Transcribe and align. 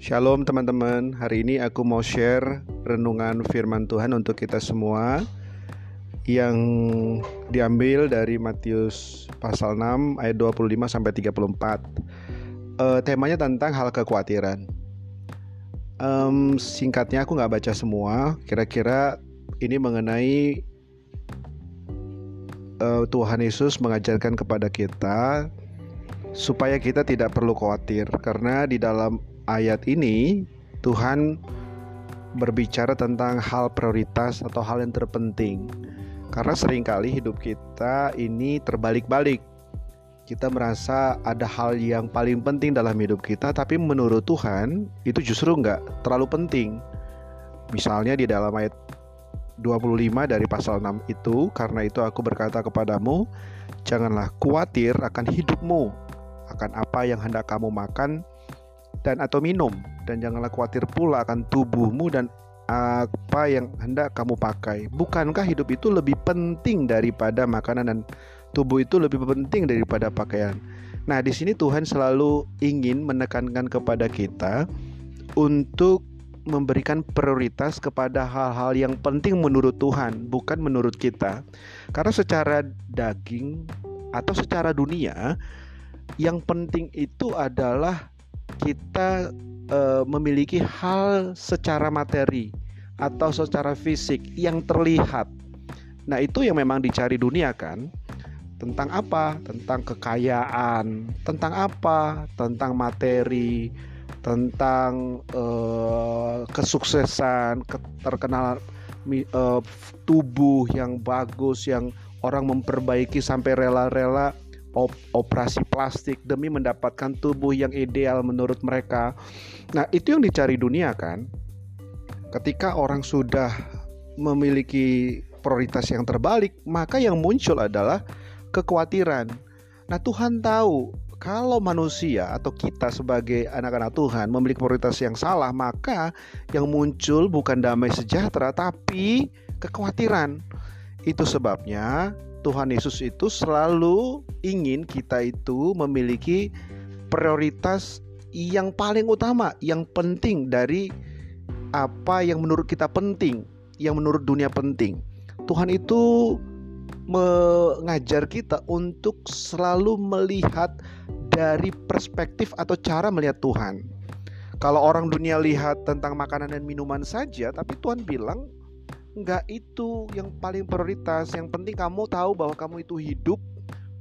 Shalom 0.00 0.48
teman-teman, 0.48 1.12
hari 1.12 1.44
ini 1.44 1.60
aku 1.60 1.84
mau 1.84 2.00
share 2.00 2.64
renungan 2.88 3.44
firman 3.52 3.84
Tuhan 3.84 4.16
untuk 4.16 4.32
kita 4.32 4.56
semua 4.56 5.20
yang 6.24 6.56
diambil 7.52 8.08
dari 8.08 8.40
Matius 8.40 9.28
pasal 9.44 9.76
6 9.76 10.16
ayat 10.24 10.40
25 10.40 10.88
sampai 10.88 11.12
34. 11.12 11.84
Uh, 12.80 13.04
temanya 13.04 13.36
tentang 13.44 13.76
hal 13.76 13.92
kekhawatiran. 13.92 14.64
Um, 16.00 16.56
singkatnya 16.56 17.28
aku 17.28 17.36
nggak 17.36 17.60
baca 17.60 17.72
semua, 17.76 18.40
kira-kira 18.48 19.20
ini 19.60 19.76
mengenai 19.76 20.64
uh, 22.80 23.04
Tuhan 23.04 23.44
Yesus 23.44 23.76
mengajarkan 23.84 24.32
kepada 24.32 24.72
kita 24.72 25.52
supaya 26.32 26.80
kita 26.80 27.04
tidak 27.04 27.36
perlu 27.36 27.52
khawatir 27.52 28.08
karena 28.24 28.64
di 28.64 28.80
dalam 28.80 29.20
ayat 29.50 29.82
ini 29.90 30.46
Tuhan 30.86 31.34
berbicara 32.38 32.94
tentang 32.94 33.42
hal 33.42 33.74
prioritas 33.74 34.46
atau 34.46 34.62
hal 34.62 34.78
yang 34.78 34.94
terpenting. 34.94 35.66
Karena 36.30 36.54
sering 36.54 36.86
kali 36.86 37.10
hidup 37.10 37.42
kita 37.42 38.14
ini 38.14 38.62
terbalik-balik. 38.62 39.42
Kita 40.30 40.46
merasa 40.46 41.18
ada 41.26 41.42
hal 41.42 41.74
yang 41.74 42.06
paling 42.06 42.38
penting 42.38 42.70
dalam 42.70 42.94
hidup 42.94 43.18
kita, 43.18 43.50
tapi 43.50 43.74
menurut 43.74 44.22
Tuhan 44.22 44.86
itu 45.02 45.18
justru 45.26 45.58
nggak 45.58 46.06
terlalu 46.06 46.30
penting. 46.30 46.78
Misalnya 47.74 48.14
di 48.14 48.30
dalam 48.30 48.54
ayat 48.54 48.70
25 49.58 50.30
dari 50.30 50.46
pasal 50.46 50.78
6 50.78 51.02
itu, 51.10 51.50
karena 51.50 51.82
itu 51.82 51.98
aku 51.98 52.22
berkata 52.22 52.62
kepadamu, 52.62 53.26
janganlah 53.82 54.30
khawatir 54.38 54.94
akan 55.02 55.26
hidupmu, 55.26 55.90
akan 56.54 56.70
apa 56.78 57.00
yang 57.10 57.18
hendak 57.18 57.50
kamu 57.50 57.66
makan, 57.66 58.22
dan 59.06 59.18
atau 59.20 59.40
minum 59.40 59.72
dan 60.04 60.20
janganlah 60.20 60.52
khawatir 60.52 60.84
pula 60.90 61.24
akan 61.24 61.46
tubuhmu 61.48 62.12
dan 62.12 62.26
apa 62.70 63.50
yang 63.50 63.74
hendak 63.82 64.14
kamu 64.14 64.38
pakai. 64.38 64.86
Bukankah 64.94 65.42
hidup 65.42 65.74
itu 65.74 65.90
lebih 65.90 66.14
penting 66.22 66.86
daripada 66.86 67.42
makanan 67.42 67.90
dan 67.90 67.98
tubuh 68.54 68.86
itu 68.86 69.02
lebih 69.02 69.18
penting 69.26 69.66
daripada 69.66 70.06
pakaian? 70.06 70.54
Nah, 71.10 71.18
di 71.18 71.34
sini 71.34 71.50
Tuhan 71.50 71.82
selalu 71.82 72.46
ingin 72.62 73.02
menekankan 73.02 73.66
kepada 73.66 74.06
kita 74.06 74.70
untuk 75.34 76.06
memberikan 76.46 77.02
prioritas 77.02 77.82
kepada 77.82 78.24
hal-hal 78.24 78.72
yang 78.72 78.94
penting 79.02 79.42
menurut 79.42 79.76
Tuhan, 79.82 80.30
bukan 80.30 80.62
menurut 80.62 80.94
kita. 80.94 81.42
Karena 81.90 82.12
secara 82.14 82.62
daging 82.94 83.66
atau 84.14 84.34
secara 84.34 84.70
dunia, 84.70 85.34
yang 86.16 86.38
penting 86.42 86.90
itu 86.94 87.34
adalah 87.34 88.09
kita 88.60 89.32
uh, 89.72 90.02
memiliki 90.04 90.60
hal 90.60 91.32
secara 91.32 91.88
materi 91.88 92.52
atau 93.00 93.32
secara 93.32 93.72
fisik 93.72 94.20
yang 94.36 94.60
terlihat. 94.60 95.24
Nah, 96.04 96.20
itu 96.20 96.44
yang 96.44 96.60
memang 96.60 96.84
dicari 96.84 97.16
dunia 97.16 97.56
kan. 97.56 97.88
Tentang 98.60 98.92
apa? 98.92 99.40
Tentang 99.40 99.80
kekayaan, 99.80 101.08
tentang 101.24 101.52
apa? 101.56 102.28
Tentang 102.36 102.76
materi, 102.76 103.72
tentang 104.20 105.24
uh, 105.32 106.44
kesuksesan, 106.52 107.64
terkenal 108.04 108.60
uh, 109.32 109.60
tubuh 110.04 110.68
yang 110.76 111.00
bagus 111.00 111.64
yang 111.64 111.88
orang 112.20 112.52
memperbaiki 112.52 113.24
sampai 113.24 113.56
rela-rela 113.56 114.36
op 114.74 114.94
operasi 115.16 115.66
plastik 115.66 116.22
demi 116.22 116.46
mendapatkan 116.46 117.16
tubuh 117.18 117.50
yang 117.50 117.74
ideal 117.74 118.22
menurut 118.22 118.62
mereka. 118.62 119.14
Nah, 119.74 119.86
itu 119.90 120.14
yang 120.14 120.22
dicari 120.22 120.54
dunia 120.54 120.94
kan. 120.94 121.26
Ketika 122.30 122.78
orang 122.78 123.02
sudah 123.02 123.50
memiliki 124.14 125.18
prioritas 125.42 125.90
yang 125.90 126.06
terbalik, 126.06 126.54
maka 126.62 127.02
yang 127.02 127.18
muncul 127.18 127.58
adalah 127.58 128.04
kekhawatiran. 128.54 129.26
Nah, 129.90 129.98
Tuhan 129.98 130.38
tahu 130.38 130.94
kalau 131.20 131.58
manusia 131.60 132.32
atau 132.32 132.54
kita 132.54 132.88
sebagai 132.88 133.44
anak-anak 133.52 133.92
Tuhan 133.92 134.32
memiliki 134.32 134.62
prioritas 134.62 134.96
yang 135.02 135.18
salah, 135.18 135.50
maka 135.50 136.14
yang 136.54 136.70
muncul 136.70 137.26
bukan 137.26 137.60
damai 137.60 137.90
sejahtera 137.90 138.54
tapi 138.54 139.28
kekhawatiran. 139.58 140.40
Itu 141.04 141.24
sebabnya 141.24 142.16
Tuhan 142.40 142.72
Yesus 142.72 143.04
itu 143.04 143.28
selalu 143.28 144.24
ingin 144.40 144.88
kita 144.88 145.28
itu 145.28 145.76
memiliki 145.76 146.48
prioritas 147.12 148.00
yang 148.30 148.70
paling 148.70 149.10
utama, 149.10 149.52
yang 149.60 149.84
penting 149.92 150.48
dari 150.48 150.88
apa 151.74 152.22
yang 152.22 152.42
menurut 152.42 152.66
kita 152.66 152.86
penting, 152.86 153.42
yang 153.76 153.98
menurut 153.98 154.22
dunia 154.24 154.48
penting. 154.48 155.02
Tuhan 155.50 155.70
itu 155.70 156.36
mengajar 157.10 158.30
kita 158.30 158.62
untuk 158.70 159.18
selalu 159.26 159.98
melihat 159.98 160.70
dari 161.34 161.74
perspektif 161.90 162.54
atau 162.54 162.78
cara 162.78 163.10
melihat 163.10 163.38
Tuhan. 163.42 163.82
Kalau 164.60 164.78
orang 164.78 165.08
dunia 165.08 165.40
lihat 165.40 165.88
tentang 165.88 166.14
makanan 166.14 166.52
dan 166.52 166.62
minuman 166.62 167.00
saja, 167.00 167.48
tapi 167.50 167.74
Tuhan 167.80 168.04
bilang 168.04 168.46
Enggak 169.14 169.42
itu 169.50 170.06
yang 170.14 170.30
paling 170.38 170.66
prioritas. 170.66 171.34
Yang 171.34 171.50
penting 171.50 171.74
kamu 171.74 172.06
tahu 172.06 172.34
bahwa 172.34 172.54
kamu 172.54 172.86
itu 172.86 172.96
hidup, 172.98 173.40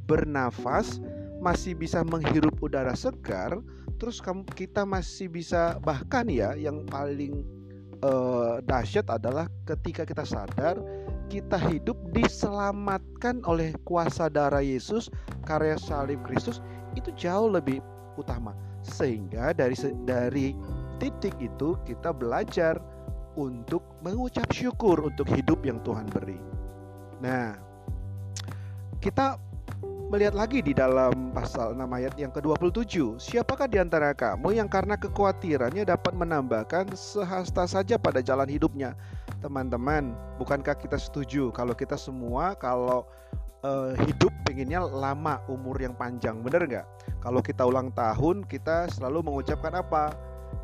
bernafas, 0.05 1.01
masih 1.41 1.73
bisa 1.73 2.05
menghirup 2.05 2.53
udara 2.61 2.93
segar, 2.93 3.57
terus 3.97 4.21
kamu 4.21 4.45
kita 4.53 4.83
masih 4.83 5.31
bisa 5.31 5.79
bahkan 5.81 6.27
ya 6.27 6.53
yang 6.53 6.83
paling 6.85 7.41
uh, 8.03 8.59
dahsyat 8.63 9.07
adalah 9.09 9.47
ketika 9.65 10.03
kita 10.03 10.27
sadar 10.27 10.77
kita 11.29 11.61
hidup 11.69 11.95
diselamatkan 12.09 13.45
oleh 13.45 13.71
kuasa 13.85 14.27
darah 14.27 14.65
Yesus, 14.65 15.13
karya 15.45 15.77
salib 15.77 16.17
Kristus 16.25 16.57
itu 16.97 17.13
jauh 17.13 17.53
lebih 17.53 17.79
utama. 18.17 18.57
Sehingga 18.81 19.53
dari 19.53 19.77
dari 20.03 20.57
titik 20.97 21.37
itu 21.37 21.77
kita 21.85 22.09
belajar 22.09 22.81
untuk 23.39 23.83
mengucap 24.03 24.51
syukur 24.51 25.07
untuk 25.07 25.31
hidup 25.31 25.63
yang 25.63 25.79
Tuhan 25.87 26.11
beri. 26.11 26.39
Nah, 27.23 27.55
kita 28.99 29.39
melihat 30.09 30.33
lagi 30.35 30.59
di 30.65 30.73
dalam 30.73 31.31
pasal 31.31 31.77
6 31.77 31.85
ayat 31.85 32.17
yang 32.17 32.33
ke-27 32.33 33.21
Siapakah 33.21 33.69
di 33.69 33.77
antara 33.77 34.09
kamu 34.17 34.57
yang 34.57 34.65
karena 34.65 34.97
kekhawatirannya 34.97 35.85
dapat 35.85 36.17
menambahkan 36.17 36.97
sehasta 36.97 37.69
saja 37.69 38.01
pada 38.01 38.17
jalan 38.17 38.49
hidupnya 38.49 38.97
Teman-teman, 39.39 40.17
bukankah 40.41 40.73
kita 40.81 40.97
setuju 40.97 41.53
kalau 41.53 41.77
kita 41.77 41.93
semua 41.93 42.57
kalau 42.57 43.05
uh, 43.61 43.93
hidup 44.09 44.33
pengennya 44.49 44.81
lama 44.81 45.45
umur 45.45 45.77
yang 45.77 45.93
panjang 45.93 46.41
Bener 46.41 46.65
nggak? 46.65 46.87
Kalau 47.21 47.45
kita 47.45 47.61
ulang 47.63 47.93
tahun 47.93 48.49
kita 48.49 48.89
selalu 48.89 49.29
mengucapkan 49.29 49.77
apa? 49.77 50.11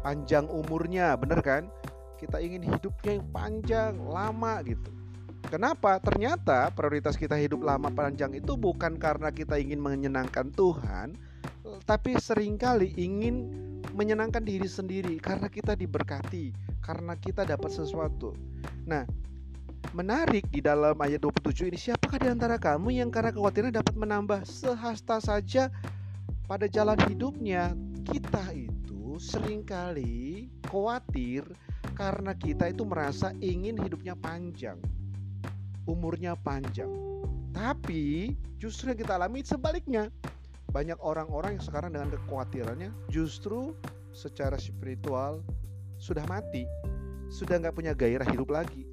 Panjang 0.01 0.49
umurnya, 0.49 1.13
bener 1.13 1.45
kan? 1.45 1.69
Kita 2.15 2.39
ingin 2.39 2.63
hidupnya 2.63 3.19
yang 3.19 3.27
panjang, 3.31 3.93
lama 4.07 4.63
gitu. 4.63 4.91
Kenapa? 5.45 6.01
Ternyata 6.01 6.73
prioritas 6.73 7.13
kita 7.13 7.37
hidup 7.37 7.61
lama 7.61 7.93
panjang 7.93 8.33
itu 8.33 8.57
bukan 8.57 8.97
karena 8.97 9.29
kita 9.29 9.61
ingin 9.61 9.77
menyenangkan 9.77 10.49
Tuhan, 10.55 11.13
tapi 11.85 12.17
sering 12.17 12.57
kali 12.57 12.97
ingin 12.97 13.45
menyenangkan 13.93 14.41
diri 14.41 14.65
sendiri 14.65 15.21
karena 15.21 15.45
kita 15.45 15.77
diberkati, 15.77 16.51
karena 16.81 17.13
kita 17.13 17.45
dapat 17.45 17.69
sesuatu. 17.69 18.33
Nah, 18.89 19.05
menarik 19.93 20.49
di 20.49 20.65
dalam 20.65 20.97
ayat 20.97 21.21
27 21.21 21.69
ini 21.69 21.77
siapakah 21.77 22.17
di 22.17 22.27
antara 22.33 22.57
kamu 22.57 22.97
yang 22.97 23.13
karena 23.13 23.29
kekhawatiran 23.29 23.71
dapat 23.71 23.95
menambah 23.95 24.39
sehasta 24.49 25.21
saja 25.21 25.69
pada 26.49 26.65
jalan 26.65 26.97
hidupnya? 27.05 27.77
Kita 28.05 28.49
itu 28.53 29.17
sering 29.21 29.61
kali 29.63 30.49
khawatir 30.67 31.45
karena 31.95 32.35
kita 32.35 32.69
itu 32.69 32.83
merasa 32.83 33.31
ingin 33.39 33.79
hidupnya 33.79 34.13
panjang, 34.19 34.77
umurnya 35.87 36.35
panjang. 36.35 36.91
Tapi 37.55 38.35
justru 38.59 38.91
yang 38.91 38.99
kita 38.99 39.15
alami 39.15 39.41
sebaliknya. 39.47 40.11
Banyak 40.75 40.99
orang-orang 40.99 41.55
yang 41.55 41.63
sekarang 41.63 41.95
dengan 41.95 42.11
kekhawatirannya 42.11 42.91
justru 43.07 43.71
secara 44.11 44.59
spiritual 44.59 45.39
sudah 45.95 46.27
mati, 46.27 46.67
sudah 47.31 47.63
nggak 47.63 47.75
punya 47.79 47.95
gairah 47.95 48.27
hidup 48.27 48.51
lagi. 48.51 48.83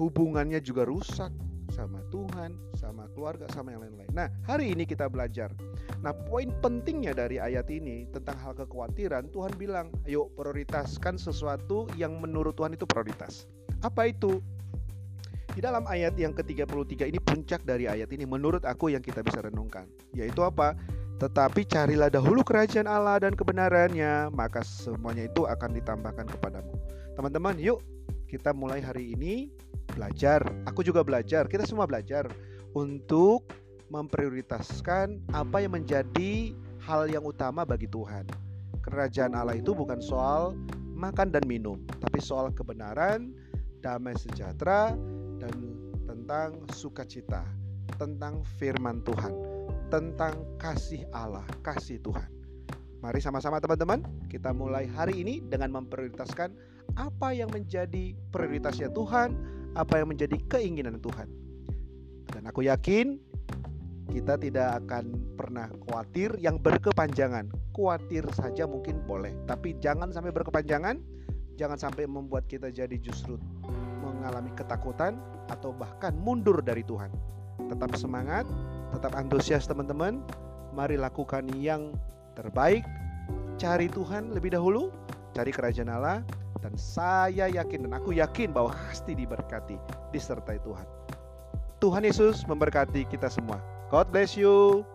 Hubungannya 0.00 0.56
juga 0.64 0.88
rusak 0.88 1.28
sama 1.68 2.00
Tuhan, 2.08 2.56
sama 2.80 3.12
keluarga, 3.12 3.44
sama 3.52 3.76
yang 3.76 3.84
lain-lain. 3.84 4.08
Nah, 4.16 4.32
hari 4.48 4.72
ini 4.72 4.88
kita 4.88 5.04
belajar 5.12 5.52
Nah, 6.00 6.16
poin 6.16 6.48
pentingnya 6.64 7.12
dari 7.12 7.36
ayat 7.36 7.68
ini 7.68 8.08
tentang 8.08 8.36
hal 8.40 8.56
kekhawatiran, 8.56 9.28
Tuhan 9.28 9.52
bilang, 9.60 9.92
"Ayo 10.08 10.32
prioritaskan 10.32 11.20
sesuatu 11.20 11.84
yang 12.00 12.16
menurut 12.16 12.56
Tuhan 12.56 12.72
itu 12.72 12.88
prioritas." 12.88 13.44
Apa 13.84 14.08
itu? 14.08 14.40
Di 15.52 15.60
dalam 15.60 15.84
ayat 15.84 16.16
yang 16.16 16.32
ke-33 16.32 17.10
ini 17.10 17.18
puncak 17.20 17.66
dari 17.68 17.84
ayat 17.84 18.08
ini 18.14 18.24
menurut 18.24 18.64
aku 18.64 18.88
yang 18.88 19.04
kita 19.04 19.20
bisa 19.20 19.44
renungkan, 19.44 19.84
yaitu 20.16 20.40
apa? 20.40 20.72
Tetapi 21.20 21.68
carilah 21.68 22.08
dahulu 22.08 22.40
kerajaan 22.40 22.88
Allah 22.88 23.20
dan 23.20 23.36
kebenarannya, 23.36 24.32
maka 24.32 24.64
semuanya 24.64 25.28
itu 25.28 25.44
akan 25.44 25.76
ditambahkan 25.76 26.32
kepadamu. 26.32 26.72
Teman-teman, 27.12 27.60
yuk 27.60 27.84
kita 28.24 28.56
mulai 28.56 28.80
hari 28.80 29.12
ini 29.12 29.52
belajar. 29.92 30.40
Aku 30.64 30.80
juga 30.80 31.04
belajar, 31.04 31.44
kita 31.44 31.68
semua 31.68 31.84
belajar 31.84 32.24
untuk 32.72 33.44
memprioritaskan 33.90 35.34
apa 35.34 35.60
yang 35.60 35.74
menjadi 35.74 36.54
hal 36.80 37.10
yang 37.10 37.26
utama 37.26 37.66
bagi 37.66 37.90
Tuhan. 37.90 38.24
Kerajaan 38.80 39.36
Allah 39.36 39.58
itu 39.58 39.76
bukan 39.76 40.00
soal 40.00 40.56
makan 40.96 41.34
dan 41.34 41.44
minum, 41.44 41.76
tapi 42.00 42.22
soal 42.22 42.48
kebenaran, 42.54 43.34
damai 43.84 44.16
sejahtera, 44.16 44.96
dan 45.36 45.52
tentang 46.06 46.64
sukacita, 46.72 47.44
tentang 47.98 48.40
firman 48.56 49.04
Tuhan, 49.04 49.34
tentang 49.92 50.38
kasih 50.56 51.04
Allah, 51.12 51.44
kasih 51.60 52.00
Tuhan. 52.00 52.30
Mari 53.00 53.20
sama-sama 53.20 53.58
teman-teman, 53.58 54.04
kita 54.28 54.52
mulai 54.52 54.84
hari 54.84 55.24
ini 55.24 55.40
dengan 55.40 55.82
memprioritaskan 55.82 56.52
apa 57.00 57.32
yang 57.32 57.48
menjadi 57.48 58.12
prioritasnya 58.28 58.92
Tuhan, 58.92 59.34
apa 59.72 60.00
yang 60.00 60.12
menjadi 60.12 60.36
keinginan 60.52 61.00
Tuhan. 61.00 61.28
Dan 62.28 62.44
aku 62.46 62.68
yakin 62.68 63.29
kita 64.10 64.34
tidak 64.36 64.82
akan 64.84 65.14
pernah 65.38 65.70
khawatir 65.86 66.34
yang 66.42 66.58
berkepanjangan. 66.58 67.48
Khawatir 67.70 68.26
saja 68.34 68.66
mungkin 68.66 69.00
boleh, 69.06 69.32
tapi 69.46 69.78
jangan 69.78 70.10
sampai 70.10 70.34
berkepanjangan, 70.34 71.00
jangan 71.56 71.78
sampai 71.78 72.04
membuat 72.04 72.50
kita 72.50 72.68
jadi 72.68 72.98
justru 72.98 73.38
mengalami 74.02 74.50
ketakutan 74.58 75.16
atau 75.48 75.70
bahkan 75.72 76.12
mundur 76.18 76.60
dari 76.60 76.82
Tuhan. 76.84 77.08
Tetap 77.70 77.94
semangat, 77.94 78.44
tetap 78.92 79.14
antusias 79.14 79.64
teman-teman. 79.64 80.20
Mari 80.74 80.98
lakukan 80.98 81.46
yang 81.56 81.94
terbaik. 82.34 82.82
Cari 83.56 83.86
Tuhan 83.88 84.34
lebih 84.34 84.54
dahulu, 84.54 84.90
cari 85.32 85.54
kerajaan 85.54 85.90
Allah 85.92 86.20
dan 86.60 86.76
saya 86.76 87.48
yakin 87.48 87.88
dan 87.88 87.92
aku 87.96 88.12
yakin 88.16 88.52
bahwa 88.52 88.72
pasti 88.72 89.16
diberkati, 89.16 89.76
disertai 90.12 90.60
Tuhan. 90.60 90.86
Tuhan 91.80 92.04
Yesus 92.04 92.44
memberkati 92.44 93.08
kita 93.08 93.32
semua. 93.32 93.79
God 93.90 94.12
bless 94.12 94.36
you. 94.36 94.86